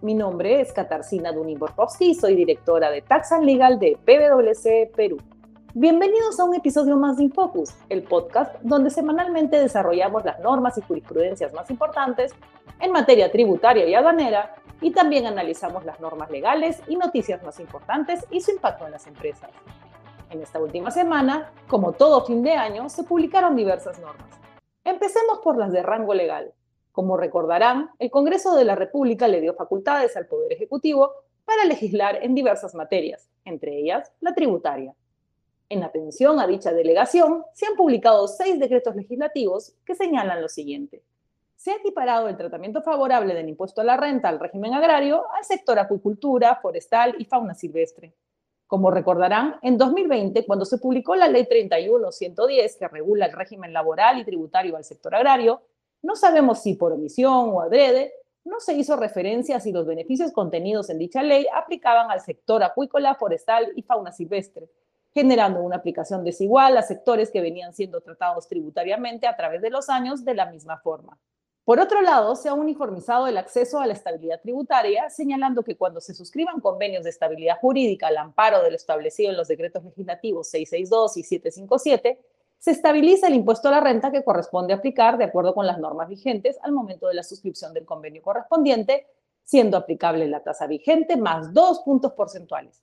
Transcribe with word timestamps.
Mi 0.00 0.14
nombre 0.14 0.60
es 0.60 0.72
Katarzyna 0.72 1.32
Dunin-Borkowski 1.32 2.14
soy 2.14 2.36
directora 2.36 2.90
de 2.90 3.02
Tax 3.02 3.32
and 3.32 3.44
Legal 3.44 3.78
de 3.78 3.98
PwC 4.04 4.90
Perú. 4.94 5.18
Bienvenidos 5.74 6.38
a 6.38 6.44
un 6.44 6.54
episodio 6.54 6.96
más 6.96 7.16
de 7.16 7.24
Infocus, 7.24 7.74
el 7.88 8.02
podcast 8.02 8.54
donde 8.62 8.90
semanalmente 8.90 9.58
desarrollamos 9.58 10.24
las 10.24 10.38
normas 10.40 10.78
y 10.78 10.82
jurisprudencias 10.82 11.52
más 11.52 11.70
importantes 11.70 12.32
en 12.80 12.92
materia 12.92 13.32
tributaria 13.32 13.86
y 13.86 13.94
aduanera 13.94 14.54
y 14.80 14.92
también 14.92 15.26
analizamos 15.26 15.84
las 15.84 16.00
normas 16.00 16.30
legales 16.30 16.80
y 16.86 16.96
noticias 16.96 17.42
más 17.42 17.58
importantes 17.60 18.24
y 18.30 18.40
su 18.40 18.52
impacto 18.52 18.86
en 18.86 18.92
las 18.92 19.06
empresas. 19.06 19.50
En 20.30 20.42
esta 20.42 20.60
última 20.60 20.90
semana, 20.90 21.52
como 21.66 21.92
todo 21.92 22.24
fin 22.24 22.42
de 22.42 22.52
año, 22.52 22.88
se 22.88 23.04
publicaron 23.04 23.56
diversas 23.56 23.98
normas. 23.98 24.28
Empecemos 24.84 25.40
por 25.42 25.56
las 25.56 25.72
de 25.72 25.82
rango 25.82 26.14
legal. 26.14 26.52
Como 26.94 27.16
recordarán, 27.16 27.90
el 27.98 28.08
Congreso 28.08 28.54
de 28.54 28.64
la 28.64 28.76
República 28.76 29.26
le 29.26 29.40
dio 29.40 29.54
facultades 29.54 30.16
al 30.16 30.28
Poder 30.28 30.52
Ejecutivo 30.52 31.10
para 31.44 31.64
legislar 31.64 32.22
en 32.22 32.36
diversas 32.36 32.72
materias, 32.76 33.28
entre 33.44 33.76
ellas 33.76 34.12
la 34.20 34.32
tributaria. 34.32 34.94
En 35.68 35.82
atención 35.82 36.38
a 36.38 36.46
dicha 36.46 36.72
delegación, 36.72 37.42
se 37.52 37.66
han 37.66 37.74
publicado 37.74 38.28
seis 38.28 38.60
decretos 38.60 38.94
legislativos 38.94 39.74
que 39.84 39.96
señalan 39.96 40.40
lo 40.40 40.48
siguiente. 40.48 41.02
Se 41.56 41.72
ha 41.72 41.78
equiparado 41.78 42.28
el 42.28 42.36
tratamiento 42.36 42.80
favorable 42.80 43.34
del 43.34 43.48
impuesto 43.48 43.80
a 43.80 43.84
la 43.84 43.96
renta 43.96 44.28
al 44.28 44.38
régimen 44.38 44.72
agrario 44.72 45.24
al 45.36 45.44
sector 45.44 45.80
acuicultura, 45.80 46.60
forestal 46.62 47.16
y 47.18 47.24
fauna 47.24 47.56
silvestre. 47.56 48.14
Como 48.68 48.92
recordarán, 48.92 49.56
en 49.62 49.78
2020, 49.78 50.46
cuando 50.46 50.64
se 50.64 50.78
publicó 50.78 51.16
la 51.16 51.26
Ley 51.26 51.42
31-110, 51.50 52.78
que 52.78 52.86
regula 52.86 53.26
el 53.26 53.32
régimen 53.32 53.72
laboral 53.72 54.20
y 54.20 54.24
tributario 54.24 54.76
al 54.76 54.84
sector 54.84 55.12
agrario, 55.16 55.60
no 56.04 56.16
sabemos 56.16 56.60
si 56.60 56.74
por 56.74 56.92
omisión 56.92 57.48
o 57.48 57.62
adrede, 57.62 58.12
no 58.44 58.60
se 58.60 58.74
hizo 58.74 58.94
referencia 58.94 59.56
a 59.56 59.60
si 59.60 59.72
los 59.72 59.86
beneficios 59.86 60.32
contenidos 60.32 60.90
en 60.90 60.98
dicha 60.98 61.22
ley 61.22 61.46
aplicaban 61.52 62.10
al 62.10 62.20
sector 62.20 62.62
acuícola, 62.62 63.14
forestal 63.14 63.72
y 63.74 63.82
fauna 63.82 64.12
silvestre, 64.12 64.68
generando 65.14 65.62
una 65.62 65.76
aplicación 65.76 66.22
desigual 66.22 66.76
a 66.76 66.82
sectores 66.82 67.30
que 67.30 67.40
venían 67.40 67.72
siendo 67.72 68.02
tratados 68.02 68.46
tributariamente 68.48 69.26
a 69.26 69.34
través 69.34 69.62
de 69.62 69.70
los 69.70 69.88
años 69.88 70.26
de 70.26 70.34
la 70.34 70.44
misma 70.44 70.76
forma. 70.76 71.18
Por 71.64 71.80
otro 71.80 72.02
lado, 72.02 72.36
se 72.36 72.50
ha 72.50 72.54
uniformizado 72.54 73.26
el 73.26 73.38
acceso 73.38 73.80
a 73.80 73.86
la 73.86 73.94
estabilidad 73.94 74.42
tributaria, 74.42 75.08
señalando 75.08 75.62
que 75.62 75.78
cuando 75.78 76.02
se 76.02 76.12
suscriban 76.12 76.60
convenios 76.60 77.04
de 77.04 77.10
estabilidad 77.10 77.56
jurídica 77.58 78.08
al 78.08 78.18
amparo 78.18 78.62
de 78.62 78.68
lo 78.68 78.76
establecido 78.76 79.30
en 79.30 79.38
los 79.38 79.48
decretos 79.48 79.82
legislativos 79.82 80.48
662 80.48 81.16
y 81.16 81.22
757, 81.22 82.20
se 82.64 82.70
estabiliza 82.70 83.26
el 83.26 83.34
impuesto 83.34 83.68
a 83.68 83.72
la 83.72 83.80
renta 83.80 84.10
que 84.10 84.24
corresponde 84.24 84.72
aplicar 84.72 85.18
de 85.18 85.24
acuerdo 85.24 85.52
con 85.52 85.66
las 85.66 85.78
normas 85.78 86.08
vigentes 86.08 86.56
al 86.62 86.72
momento 86.72 87.06
de 87.08 87.12
la 87.12 87.22
suscripción 87.22 87.74
del 87.74 87.84
convenio 87.84 88.22
correspondiente, 88.22 89.06
siendo 89.42 89.76
aplicable 89.76 90.26
la 90.28 90.42
tasa 90.42 90.66
vigente 90.66 91.18
más 91.18 91.52
dos 91.52 91.80
puntos 91.80 92.14
porcentuales. 92.14 92.82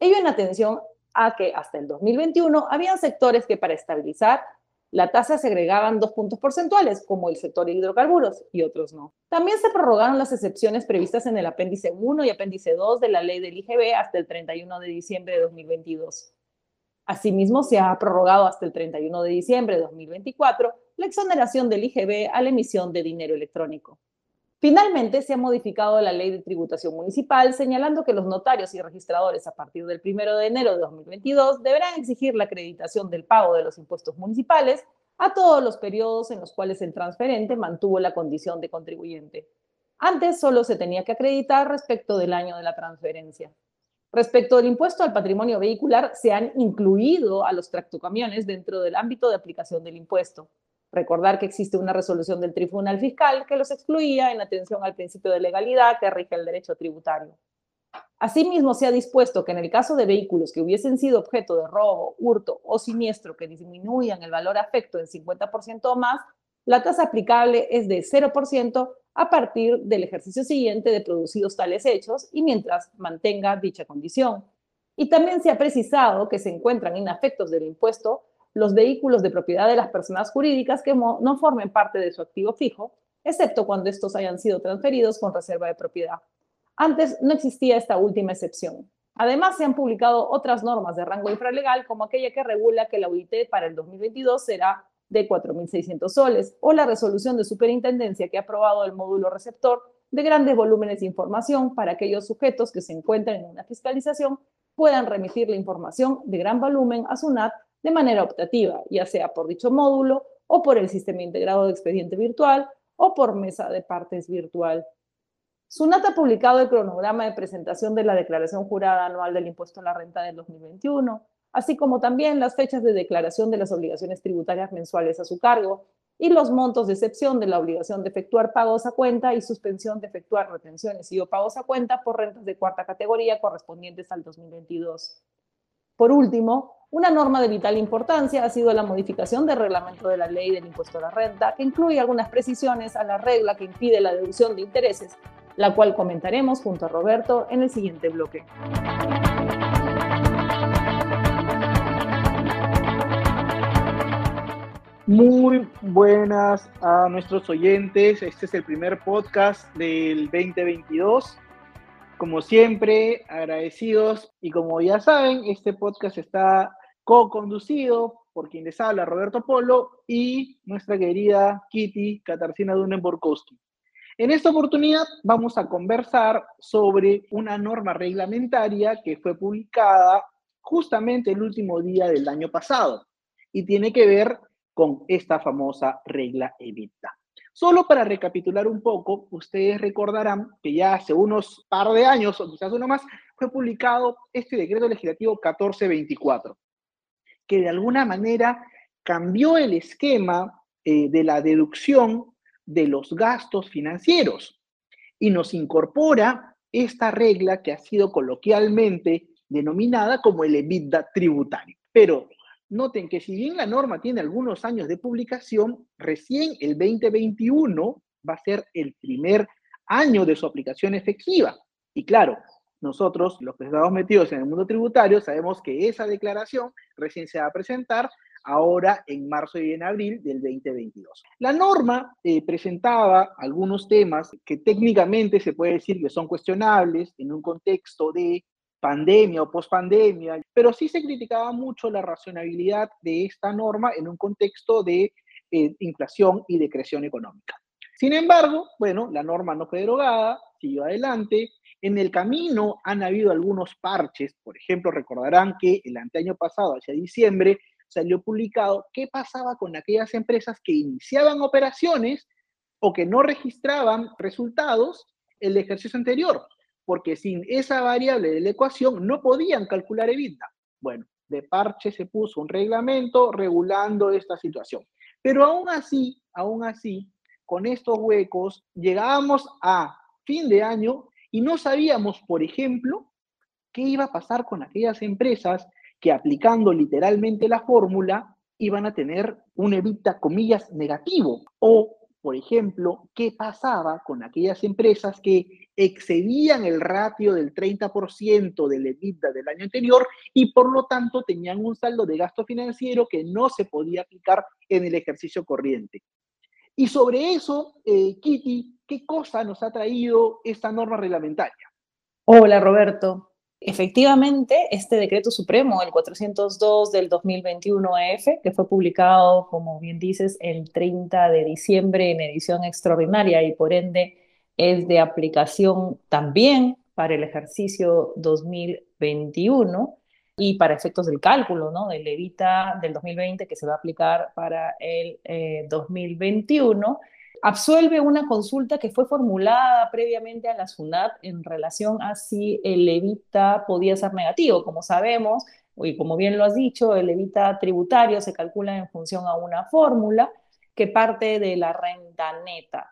Ello 0.00 0.18
en 0.18 0.26
atención 0.26 0.82
a 1.14 1.34
que 1.34 1.54
hasta 1.54 1.78
el 1.78 1.88
2021 1.88 2.66
habían 2.70 2.98
sectores 2.98 3.46
que 3.46 3.56
para 3.56 3.72
estabilizar 3.72 4.42
la 4.90 5.10
tasa 5.10 5.38
se 5.38 5.46
agregaban 5.46 5.98
dos 5.98 6.12
puntos 6.12 6.38
porcentuales, 6.38 7.02
como 7.06 7.30
el 7.30 7.36
sector 7.36 7.64
de 7.64 7.72
hidrocarburos, 7.72 8.44
y 8.52 8.64
otros 8.64 8.92
no. 8.92 9.14
También 9.30 9.56
se 9.58 9.70
prorrogaron 9.70 10.18
las 10.18 10.30
excepciones 10.32 10.84
previstas 10.84 11.24
en 11.24 11.38
el 11.38 11.46
apéndice 11.46 11.90
1 11.90 12.22
y 12.24 12.28
apéndice 12.28 12.74
2 12.74 13.00
de 13.00 13.08
la 13.08 13.22
ley 13.22 13.40
del 13.40 13.56
IGB 13.56 13.94
hasta 13.96 14.18
el 14.18 14.26
31 14.26 14.78
de 14.78 14.88
diciembre 14.88 15.36
de 15.36 15.40
2022. 15.40 16.34
Asimismo, 17.06 17.62
se 17.62 17.78
ha 17.78 17.96
prorrogado 17.98 18.46
hasta 18.46 18.66
el 18.66 18.72
31 18.72 19.22
de 19.22 19.30
diciembre 19.30 19.76
de 19.76 19.82
2024 19.82 20.74
la 20.96 21.06
exoneración 21.06 21.68
del 21.68 21.84
IGB 21.84 22.30
a 22.32 22.42
la 22.42 22.48
emisión 22.48 22.92
de 22.92 23.02
dinero 23.02 23.34
electrónico. 23.34 23.98
Finalmente, 24.58 25.22
se 25.22 25.34
ha 25.34 25.36
modificado 25.36 26.00
la 26.00 26.12
ley 26.12 26.30
de 26.30 26.40
tributación 26.40 26.94
municipal, 26.94 27.54
señalando 27.54 28.04
que 28.04 28.12
los 28.12 28.24
notarios 28.24 28.74
y 28.74 28.80
registradores 28.80 29.46
a 29.46 29.52
partir 29.52 29.86
del 29.86 30.00
1 30.04 30.36
de 30.36 30.46
enero 30.46 30.74
de 30.74 30.80
2022 30.80 31.62
deberán 31.62 32.00
exigir 32.00 32.34
la 32.34 32.44
acreditación 32.44 33.08
del 33.08 33.24
pago 33.24 33.54
de 33.54 33.62
los 33.62 33.78
impuestos 33.78 34.16
municipales 34.16 34.84
a 35.18 35.32
todos 35.32 35.62
los 35.62 35.76
periodos 35.76 36.30
en 36.30 36.40
los 36.40 36.52
cuales 36.52 36.82
el 36.82 36.92
transferente 36.92 37.54
mantuvo 37.54 38.00
la 38.00 38.14
condición 38.14 38.60
de 38.60 38.70
contribuyente. 38.70 39.46
Antes 39.98 40.40
solo 40.40 40.64
se 40.64 40.76
tenía 40.76 41.04
que 41.04 41.12
acreditar 41.12 41.68
respecto 41.68 42.18
del 42.18 42.32
año 42.32 42.56
de 42.56 42.62
la 42.62 42.74
transferencia. 42.74 43.52
Respecto 44.16 44.56
del 44.56 44.64
impuesto 44.64 45.02
al 45.02 45.12
patrimonio 45.12 45.58
vehicular, 45.58 46.12
se 46.14 46.32
han 46.32 46.50
incluido 46.56 47.44
a 47.44 47.52
los 47.52 47.68
tractocamiones 47.68 48.46
dentro 48.46 48.80
del 48.80 48.96
ámbito 48.96 49.28
de 49.28 49.34
aplicación 49.34 49.84
del 49.84 49.94
impuesto. 49.94 50.48
Recordar 50.90 51.38
que 51.38 51.44
existe 51.44 51.76
una 51.76 51.92
resolución 51.92 52.40
del 52.40 52.54
Tribunal 52.54 52.98
Fiscal 52.98 53.44
que 53.44 53.58
los 53.58 53.70
excluía 53.70 54.32
en 54.32 54.40
atención 54.40 54.82
al 54.82 54.94
principio 54.94 55.30
de 55.30 55.40
legalidad 55.40 55.98
que 56.00 56.08
rige 56.08 56.34
el 56.34 56.46
derecho 56.46 56.74
tributario. 56.76 57.36
Asimismo, 58.18 58.72
se 58.72 58.86
ha 58.86 58.90
dispuesto 58.90 59.44
que 59.44 59.52
en 59.52 59.58
el 59.58 59.70
caso 59.70 59.96
de 59.96 60.06
vehículos 60.06 60.50
que 60.50 60.62
hubiesen 60.62 60.96
sido 60.96 61.18
objeto 61.18 61.56
de 61.56 61.68
robo, 61.68 62.14
hurto 62.18 62.62
o 62.64 62.78
siniestro 62.78 63.36
que 63.36 63.48
disminuyan 63.48 64.22
el 64.22 64.30
valor 64.30 64.56
afecto 64.56 64.98
en 64.98 65.08
50% 65.08 65.80
o 65.82 65.96
más, 65.96 66.22
la 66.64 66.82
tasa 66.82 67.02
aplicable 67.02 67.68
es 67.70 67.86
de 67.86 67.98
0% 67.98 68.94
a 69.16 69.30
partir 69.30 69.78
del 69.78 70.04
ejercicio 70.04 70.44
siguiente 70.44 70.90
de 70.90 71.00
producidos 71.00 71.56
tales 71.56 71.86
hechos 71.86 72.28
y 72.32 72.42
mientras 72.42 72.90
mantenga 72.98 73.56
dicha 73.56 73.86
condición. 73.86 74.44
Y 74.94 75.08
también 75.08 75.42
se 75.42 75.50
ha 75.50 75.56
precisado 75.56 76.28
que 76.28 76.38
se 76.38 76.50
encuentran 76.50 76.96
inafectos 76.96 77.50
del 77.50 77.62
impuesto 77.64 78.24
los 78.52 78.74
vehículos 78.74 79.22
de 79.22 79.30
propiedad 79.30 79.68
de 79.68 79.76
las 79.76 79.88
personas 79.88 80.30
jurídicas 80.30 80.82
que 80.82 80.94
no 80.94 81.38
formen 81.38 81.70
parte 81.70 81.98
de 81.98 82.12
su 82.12 82.22
activo 82.22 82.52
fijo, 82.52 82.92
excepto 83.24 83.66
cuando 83.66 83.90
estos 83.90 84.14
hayan 84.16 84.38
sido 84.38 84.60
transferidos 84.60 85.18
con 85.18 85.34
reserva 85.34 85.66
de 85.66 85.74
propiedad. 85.74 86.20
Antes 86.76 87.16
no 87.22 87.32
existía 87.32 87.76
esta 87.76 87.96
última 87.96 88.32
excepción. 88.32 88.90
Además, 89.14 89.56
se 89.56 89.64
han 89.64 89.74
publicado 89.74 90.28
otras 90.28 90.62
normas 90.62 90.94
de 90.94 91.06
rango 91.06 91.30
infralegal, 91.30 91.86
como 91.86 92.04
aquella 92.04 92.32
que 92.32 92.44
regula 92.44 92.88
que 92.88 92.98
la 92.98 93.08
UIT 93.08 93.48
para 93.50 93.66
el 93.66 93.74
2022 93.74 94.44
será 94.44 94.86
de 95.08 95.28
4.600 95.28 96.08
soles, 96.08 96.56
o 96.60 96.72
la 96.72 96.86
resolución 96.86 97.36
de 97.36 97.44
superintendencia 97.44 98.28
que 98.28 98.38
ha 98.38 98.42
aprobado 98.42 98.84
el 98.84 98.92
módulo 98.92 99.30
receptor 99.30 99.82
de 100.10 100.22
grandes 100.22 100.56
volúmenes 100.56 101.00
de 101.00 101.06
información 101.06 101.74
para 101.74 101.92
aquellos 101.92 102.26
sujetos 102.26 102.72
que 102.72 102.80
se 102.80 102.92
encuentran 102.92 103.36
en 103.36 103.44
una 103.46 103.64
fiscalización 103.64 104.38
puedan 104.74 105.06
remitir 105.06 105.48
la 105.48 105.56
información 105.56 106.20
de 106.24 106.38
gran 106.38 106.60
volumen 106.60 107.04
a 107.08 107.16
SUNAT 107.16 107.52
de 107.82 107.90
manera 107.90 108.22
optativa, 108.22 108.82
ya 108.90 109.06
sea 109.06 109.28
por 109.32 109.46
dicho 109.46 109.70
módulo 109.70 110.26
o 110.46 110.62
por 110.62 110.78
el 110.78 110.88
sistema 110.88 111.22
integrado 111.22 111.66
de 111.66 111.72
expediente 111.72 112.16
virtual 112.16 112.68
o 112.96 113.14
por 113.14 113.34
mesa 113.34 113.68
de 113.68 113.82
partes 113.82 114.28
virtual. 114.28 114.86
SUNAT 115.68 116.04
ha 116.04 116.14
publicado 116.14 116.60
el 116.60 116.68
cronograma 116.68 117.24
de 117.24 117.32
presentación 117.32 117.94
de 117.94 118.04
la 118.04 118.14
declaración 118.14 118.64
jurada 118.64 119.06
anual 119.06 119.34
del 119.34 119.48
impuesto 119.48 119.80
a 119.80 119.84
la 119.84 119.94
renta 119.94 120.22
del 120.22 120.36
2021, 120.36 121.26
así 121.56 121.74
como 121.74 122.00
también 122.00 122.38
las 122.38 122.54
fechas 122.54 122.82
de 122.82 122.92
declaración 122.92 123.50
de 123.50 123.56
las 123.56 123.72
obligaciones 123.72 124.20
tributarias 124.20 124.72
mensuales 124.72 125.18
a 125.20 125.24
su 125.24 125.38
cargo 125.38 125.86
y 126.18 126.28
los 126.28 126.50
montos 126.50 126.86
de 126.86 126.92
excepción 126.92 127.40
de 127.40 127.46
la 127.46 127.58
obligación 127.58 128.02
de 128.02 128.10
efectuar 128.10 128.52
pagos 128.52 128.84
a 128.84 128.90
cuenta 128.90 129.32
y 129.32 129.40
suspensión 129.40 129.98
de 129.98 130.06
efectuar 130.06 130.52
retenciones 130.52 131.10
y 131.12 131.18
o 131.18 131.24
pagos 131.24 131.56
a 131.56 131.62
cuenta 131.62 132.02
por 132.02 132.18
rentas 132.18 132.44
de 132.44 132.58
cuarta 132.58 132.84
categoría 132.84 133.40
correspondientes 133.40 134.12
al 134.12 134.22
2022. 134.22 135.22
Por 135.96 136.12
último, 136.12 136.74
una 136.90 137.08
norma 137.08 137.40
de 137.40 137.48
vital 137.48 137.78
importancia 137.78 138.44
ha 138.44 138.50
sido 138.50 138.70
la 138.74 138.82
modificación 138.82 139.46
del 139.46 139.58
reglamento 139.58 140.08
de 140.08 140.18
la 140.18 140.26
ley 140.26 140.50
del 140.50 140.66
impuesto 140.66 140.98
a 140.98 141.00
la 141.00 141.10
renta, 141.10 141.54
que 141.56 141.62
incluye 141.62 141.98
algunas 141.98 142.28
precisiones 142.28 142.96
a 142.96 143.04
la 143.04 143.16
regla 143.16 143.56
que 143.56 143.64
impide 143.64 143.98
la 144.02 144.12
deducción 144.12 144.56
de 144.56 144.60
intereses, 144.60 145.16
la 145.56 145.74
cual 145.74 145.94
comentaremos 145.94 146.60
junto 146.60 146.84
a 146.84 146.88
Roberto 146.90 147.46
en 147.48 147.62
el 147.62 147.70
siguiente 147.70 148.10
bloque. 148.10 148.44
Muy 155.06 155.68
buenas 155.82 156.68
a 156.82 157.08
nuestros 157.08 157.48
oyentes. 157.48 158.24
Este 158.24 158.46
es 158.46 158.54
el 158.54 158.64
primer 158.64 158.98
podcast 159.04 159.72
del 159.76 160.24
2022. 160.24 161.38
Como 162.18 162.42
siempre, 162.42 163.24
agradecidos 163.28 164.32
y 164.40 164.50
como 164.50 164.80
ya 164.80 164.98
saben, 164.98 165.44
este 165.44 165.74
podcast 165.74 166.18
está 166.18 166.76
co-conducido 167.04 168.22
por 168.32 168.48
quien 168.48 168.64
les 168.64 168.80
habla, 168.80 169.04
Roberto 169.04 169.44
Polo, 169.46 170.02
y 170.08 170.58
nuestra 170.64 170.98
querida 170.98 171.62
Kitty 171.70 172.22
Katarzyna 172.24 172.74
Dunen-Borkowski. 172.74 173.56
En 174.18 174.32
esta 174.32 174.50
oportunidad 174.50 175.04
vamos 175.22 175.56
a 175.56 175.68
conversar 175.68 176.44
sobre 176.58 177.28
una 177.30 177.56
norma 177.56 177.92
reglamentaria 177.92 179.00
que 179.04 179.18
fue 179.18 179.38
publicada 179.38 180.24
justamente 180.60 181.30
el 181.30 181.42
último 181.42 181.80
día 181.80 182.08
del 182.08 182.28
año 182.28 182.50
pasado 182.50 183.06
y 183.52 183.64
tiene 183.64 183.92
que 183.92 184.04
ver 184.04 184.40
con 184.76 185.04
esta 185.08 185.40
famosa 185.40 186.02
regla 186.04 186.54
evita. 186.58 187.16
Solo 187.50 187.86
para 187.88 188.04
recapitular 188.04 188.66
un 188.66 188.82
poco, 188.82 189.26
ustedes 189.30 189.80
recordarán 189.80 190.50
que 190.62 190.74
ya 190.74 190.92
hace 190.92 191.14
unos 191.14 191.64
par 191.70 191.88
de 191.92 192.04
años, 192.04 192.38
o 192.42 192.50
quizás 192.50 192.70
uno 192.70 192.86
más, 192.86 193.00
fue 193.36 193.50
publicado 193.50 194.18
este 194.34 194.54
decreto 194.58 194.86
legislativo 194.86 195.32
1424, 195.42 196.58
que 197.46 197.60
de 197.60 197.70
alguna 197.70 198.04
manera 198.04 198.62
cambió 199.02 199.56
el 199.56 199.72
esquema 199.72 200.62
eh, 200.84 201.08
de 201.08 201.24
la 201.24 201.40
deducción 201.40 202.34
de 202.66 202.86
los 202.86 203.14
gastos 203.14 203.70
financieros. 203.70 204.60
y 205.18 205.30
nos 205.30 205.54
incorpora 205.54 206.54
esta 206.70 207.10
regla 207.10 207.62
que 207.62 207.72
ha 207.72 207.78
sido 207.78 208.12
coloquialmente 208.12 209.28
denominada 209.48 210.20
como 210.20 210.44
el 210.44 210.54
EBITDA 210.56 211.08
tributario. 211.14 211.78
Pero 211.90 212.28
noten 212.70 213.08
que 213.08 213.20
si 213.20 213.34
bien 213.34 213.56
la 213.56 213.66
norma 213.66 214.00
tiene 214.00 214.20
algunos 214.20 214.64
años 214.64 214.88
de 214.88 214.98
publicación, 214.98 215.86
recién 215.98 216.56
el 216.60 216.76
2021 216.78 218.02
va 218.28 218.34
a 218.34 218.42
ser 218.42 218.66
el 218.74 218.94
primer 219.00 219.46
año 219.86 220.24
de 220.24 220.36
su 220.36 220.46
aplicación 220.46 220.94
efectiva. 220.94 221.56
Y 221.94 222.04
claro, 222.04 222.36
nosotros, 222.80 223.38
los 223.40 223.56
que 223.56 223.64
estamos 223.64 223.92
metidos 223.92 224.32
en 224.32 224.40
el 224.40 224.46
mundo 224.46 224.66
tributario, 224.66 225.20
sabemos 225.20 225.62
que 225.62 225.88
esa 225.88 226.06
declaración 226.06 226.72
recién 226.96 227.26
se 227.26 227.40
va 227.40 227.46
a 227.46 227.52
presentar 227.52 228.10
ahora 228.44 229.02
en 229.06 229.28
marzo 229.28 229.58
y 229.58 229.72
en 229.72 229.82
abril 229.82 230.22
del 230.22 230.40
2022. 230.40 231.24
La 231.40 231.52
norma 231.52 232.16
eh, 232.22 232.44
presentaba 232.44 233.34
algunos 233.36 233.88
temas 233.88 234.30
que 234.44 234.58
técnicamente 234.58 235.40
se 235.40 235.52
puede 235.52 235.74
decir 235.74 236.00
que 236.00 236.08
son 236.08 236.28
cuestionables 236.28 237.12
en 237.18 237.32
un 237.32 237.42
contexto 237.42 238.12
de 238.12 238.44
pandemia 238.80 239.42
o 239.42 239.50
pospandemia, 239.50 240.40
pero 240.52 240.72
sí 240.72 240.88
se 240.88 241.02
criticaba 241.02 241.52
mucho 241.52 241.90
la 241.90 242.02
racionalidad 242.02 242.88
de 243.00 243.24
esta 243.26 243.52
norma 243.52 243.92
en 243.96 244.08
un 244.08 244.16
contexto 244.16 244.82
de 244.82 245.12
eh, 245.50 245.74
inflación 245.80 246.44
y 246.48 246.58
decreción 246.58 247.04
económica. 247.04 247.54
Sin 247.98 248.12
embargo, 248.12 248.68
bueno, 248.78 249.08
la 249.10 249.22
norma 249.22 249.54
no 249.54 249.66
fue 249.66 249.80
derogada, 249.80 250.38
siguió 250.60 250.84
adelante. 250.84 251.50
En 251.80 251.96
el 251.96 252.10
camino 252.10 252.76
han 252.84 253.02
habido 253.02 253.30
algunos 253.30 253.74
parches, 253.80 254.34
por 254.42 254.56
ejemplo, 254.56 254.90
recordarán 254.90 255.54
que 255.58 255.80
el 255.82 255.96
anteaño 255.96 256.34
pasado, 256.34 256.74
hacia 256.74 256.94
diciembre, 256.94 257.58
salió 257.88 258.20
publicado 258.20 258.84
qué 258.92 259.06
pasaba 259.10 259.56
con 259.56 259.76
aquellas 259.76 260.12
empresas 260.12 260.58
que 260.62 260.72
iniciaban 260.72 261.40
operaciones 261.40 262.26
o 262.80 262.92
que 262.92 263.06
no 263.06 263.22
registraban 263.22 264.10
resultados 264.18 265.06
el 265.40 265.56
ejercicio 265.56 265.96
anterior, 265.96 266.46
porque 266.86 267.16
sin 267.16 267.44
esa 267.48 267.82
variable 267.82 268.30
de 268.30 268.40
la 268.40 268.50
ecuación 268.50 269.06
no 269.06 269.20
podían 269.20 269.66
calcular 269.66 270.08
EBITDA. 270.08 270.46
Bueno, 270.80 271.04
de 271.28 271.42
parche 271.42 271.90
se 271.90 272.06
puso 272.06 272.40
un 272.40 272.48
reglamento 272.48 273.32
regulando 273.32 274.10
esta 274.10 274.38
situación. 274.38 274.86
Pero 275.20 275.44
aún 275.44 275.68
así, 275.68 276.22
aún 276.32 276.64
así, 276.64 277.10
con 277.44 277.66
estos 277.66 277.98
huecos, 277.98 278.64
llegábamos 278.74 279.46
a 279.60 279.98
fin 280.24 280.48
de 280.48 280.62
año 280.62 281.08
y 281.30 281.40
no 281.40 281.58
sabíamos, 281.58 282.22
por 282.26 282.42
ejemplo, 282.42 283.12
qué 283.72 283.82
iba 283.82 284.04
a 284.04 284.12
pasar 284.12 284.44
con 284.44 284.62
aquellas 284.62 285.02
empresas 285.02 285.66
que 286.00 286.12
aplicando 286.12 286.72
literalmente 286.72 287.48
la 287.48 287.60
fórmula 287.60 288.36
iban 288.58 288.86
a 288.86 288.94
tener 288.94 289.36
un 289.54 289.74
EBITDA, 289.74 290.18
comillas, 290.18 290.72
negativo. 290.72 291.42
O, 291.58 291.95
por 292.26 292.34
ejemplo, 292.34 293.08
qué 293.14 293.36
pasaba 293.38 294.02
con 294.04 294.24
aquellas 294.24 294.64
empresas 294.64 295.20
que 295.20 295.68
excedían 295.76 296.64
el 296.64 296.80
ratio 296.80 297.32
del 297.32 297.54
30% 297.54 298.66
del 298.66 298.84
EBITDA 298.84 299.30
del 299.30 299.46
año 299.46 299.62
anterior 299.62 300.08
y 300.34 300.52
por 300.52 300.72
lo 300.72 300.86
tanto 300.86 301.22
tenían 301.22 301.64
un 301.64 301.76
saldo 301.76 302.04
de 302.04 302.16
gasto 302.16 302.44
financiero 302.44 303.06
que 303.08 303.22
no 303.22 303.48
se 303.48 303.66
podía 303.66 304.00
aplicar 304.00 304.44
en 304.68 304.86
el 304.86 304.96
ejercicio 304.96 305.44
corriente. 305.44 306.02
Y 306.74 306.88
sobre 306.88 307.34
eso, 307.34 307.76
eh, 307.84 308.18
Kitty, 308.20 308.80
¿qué 308.88 309.06
cosa 309.06 309.44
nos 309.44 309.62
ha 309.62 309.70
traído 309.70 310.40
esta 310.42 310.72
norma 310.72 310.96
reglamentaria? 310.96 311.72
Hola 312.24 312.58
Roberto, 312.58 313.35
Efectivamente, 313.68 314.68
este 314.70 314.94
decreto 314.94 315.32
supremo, 315.32 315.82
el 315.82 315.90
402 315.90 316.92
del 316.92 317.08
2021 317.08 317.98
EF, 317.98 318.40
que 318.40 318.52
fue 318.52 318.68
publicado, 318.68 319.48
como 319.48 319.80
bien 319.80 319.98
dices, 319.98 320.38
el 320.40 320.70
30 320.70 321.30
de 321.30 321.44
diciembre 321.44 322.12
en 322.12 322.20
edición 322.20 322.62
extraordinaria 322.62 323.42
y 323.42 323.54
por 323.56 323.72
ende 323.72 324.18
es 324.56 324.86
de 324.86 325.00
aplicación 325.00 325.98
también 326.08 326.76
para 326.94 327.16
el 327.16 327.24
ejercicio 327.24 328.12
2021 328.14 329.98
y 330.36 330.56
para 330.58 330.74
efectos 330.74 331.06
del 331.06 331.18
cálculo, 331.18 331.72
¿no? 331.72 331.88
Del 331.88 332.06
EVITA 332.06 332.78
del 332.80 332.92
2020 332.92 333.48
que 333.48 333.56
se 333.56 333.66
va 333.66 333.72
a 333.72 333.76
aplicar 333.78 334.28
para 334.36 334.76
el 334.78 335.18
2021 335.68 337.00
eh, 337.02 337.15
absuelve 337.42 338.00
una 338.00 338.26
consulta 338.26 338.78
que 338.78 338.90
fue 338.90 339.06
formulada 339.06 339.90
previamente 339.90 340.48
a 340.48 340.56
la 340.56 340.66
SUNAT 340.66 341.12
en 341.22 341.44
relación 341.44 342.00
a 342.02 342.14
si 342.14 342.60
el 342.64 342.88
evita 342.88 343.64
podía 343.66 343.96
ser 343.96 344.14
negativo. 344.14 344.64
Como 344.64 344.82
sabemos, 344.82 345.44
y 345.76 345.96
como 345.96 346.16
bien 346.16 346.38
lo 346.38 346.44
has 346.44 346.54
dicho, 346.54 346.96
el 346.96 347.10
evita 347.10 347.58
tributario 347.58 348.20
se 348.20 348.32
calcula 348.32 348.76
en 348.76 348.88
función 348.88 349.26
a 349.26 349.36
una 349.36 349.64
fórmula 349.64 350.30
que 350.74 350.86
parte 350.86 351.38
de 351.38 351.56
la 351.56 351.72
renta 351.72 352.32
neta. 352.44 352.90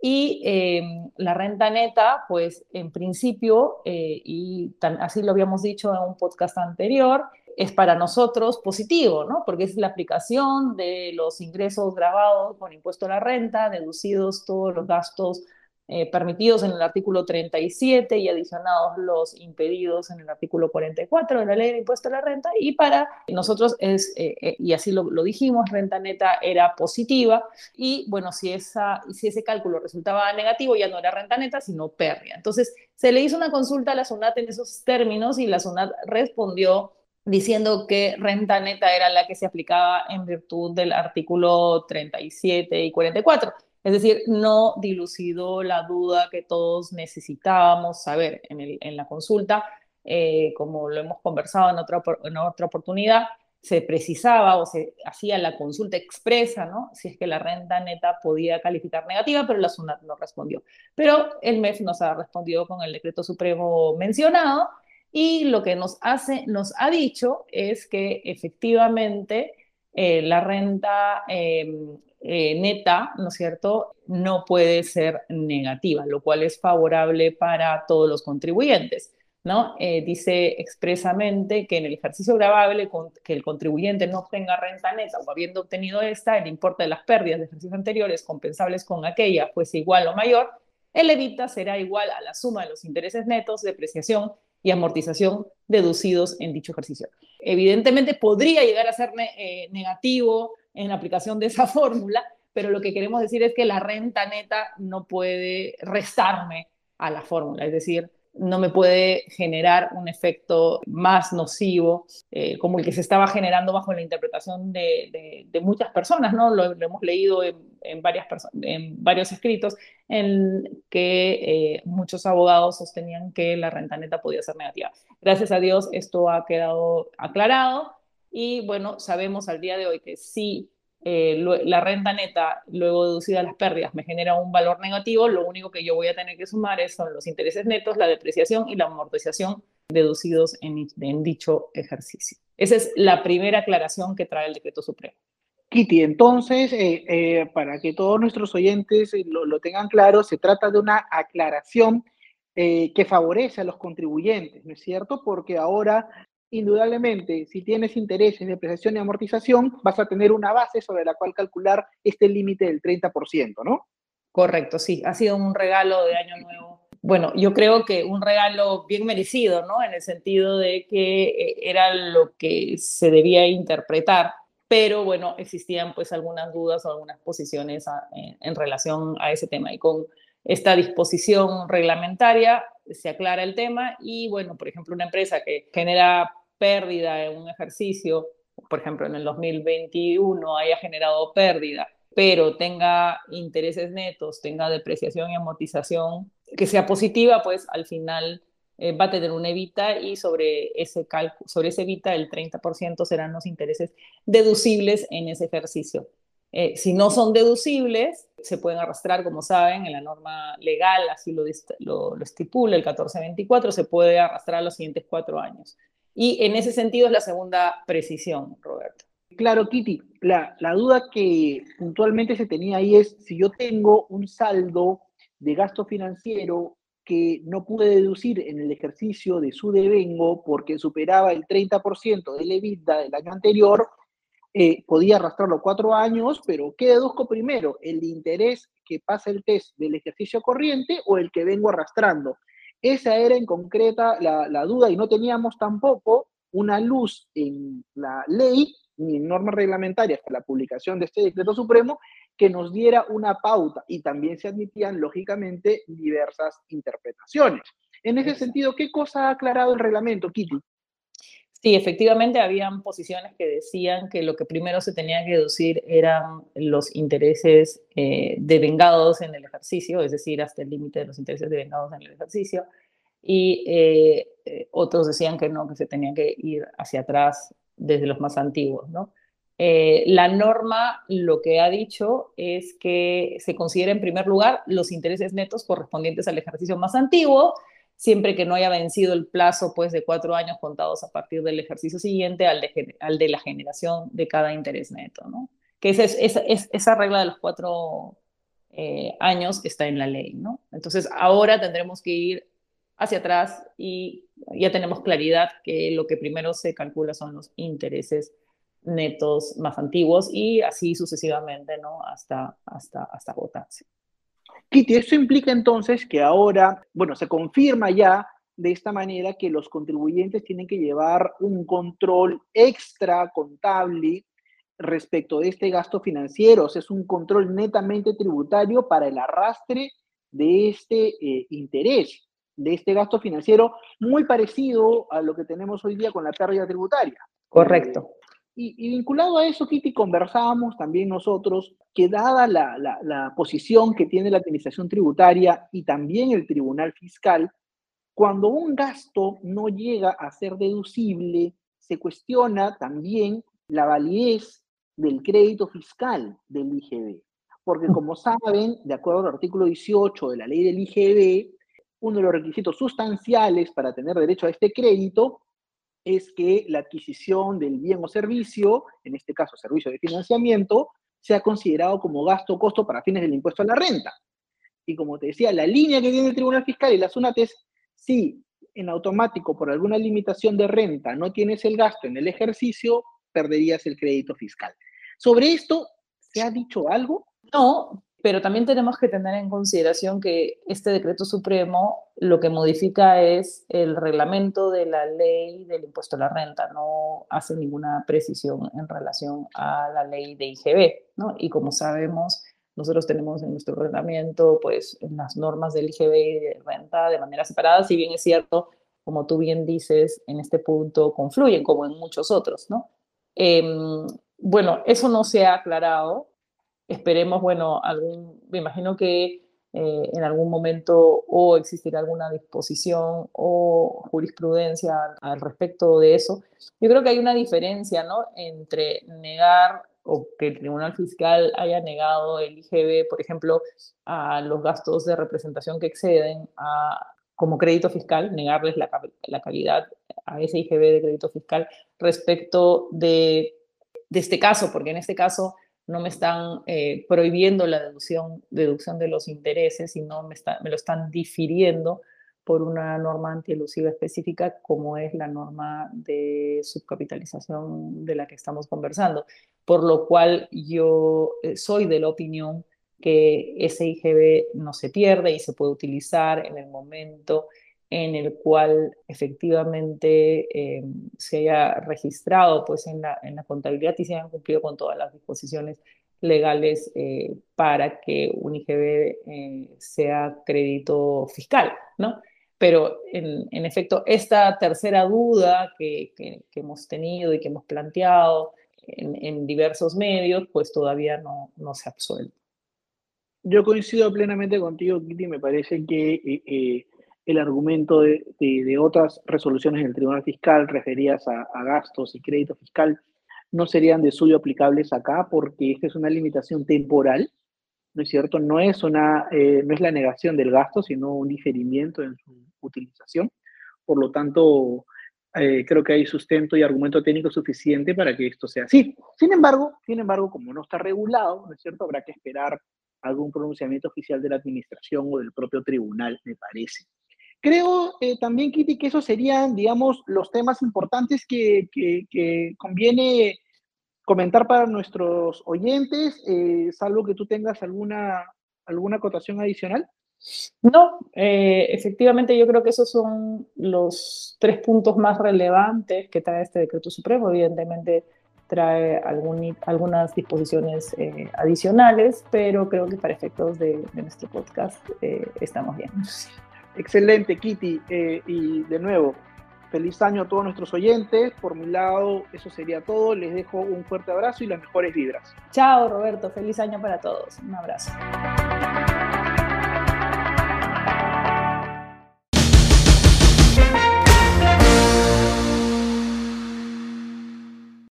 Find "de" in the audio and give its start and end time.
10.76-11.12, 21.40-21.44, 21.72-21.78, 86.84-86.90, 87.40-87.46, 92.62-92.70, 101.38-101.46, 114.72-115.46, 129.76-129.86, 150.70-150.78, 158.46-158.56, 166.04-166.16, 170.58-170.86, 225.38-225.54, 229.40-229.52, 250.98-251.06, 271.00-271.04, 289.92-290.04, 292.60-293.28, 294.10-294.26, 297.20-297.26, 318.56-318.72, 325.40-325.48, 330.30-330.70, 332.56-332.74, 358.84-358.94, 360.28-360.36, 362.16-362.22, 369.90-369.98, 380.56-380.66, 394.70-394.86, 400.36-400.46, 406.38-406.62, 407.10-407.18, 425.98-426.14, 435.06-435.16, 440.80-441.00, 442.90-443.54, 444.12-444.20, 448.98-449.08, 455.92-456.60, 458.04-458.14, 461.86-462.00, 498.00-498.24, 498.40-498.64, 498.64-498.78, 504.02-504.10, 524.22-524.28, 553.58-553.82, 553.92-554.02, 558.64-558.78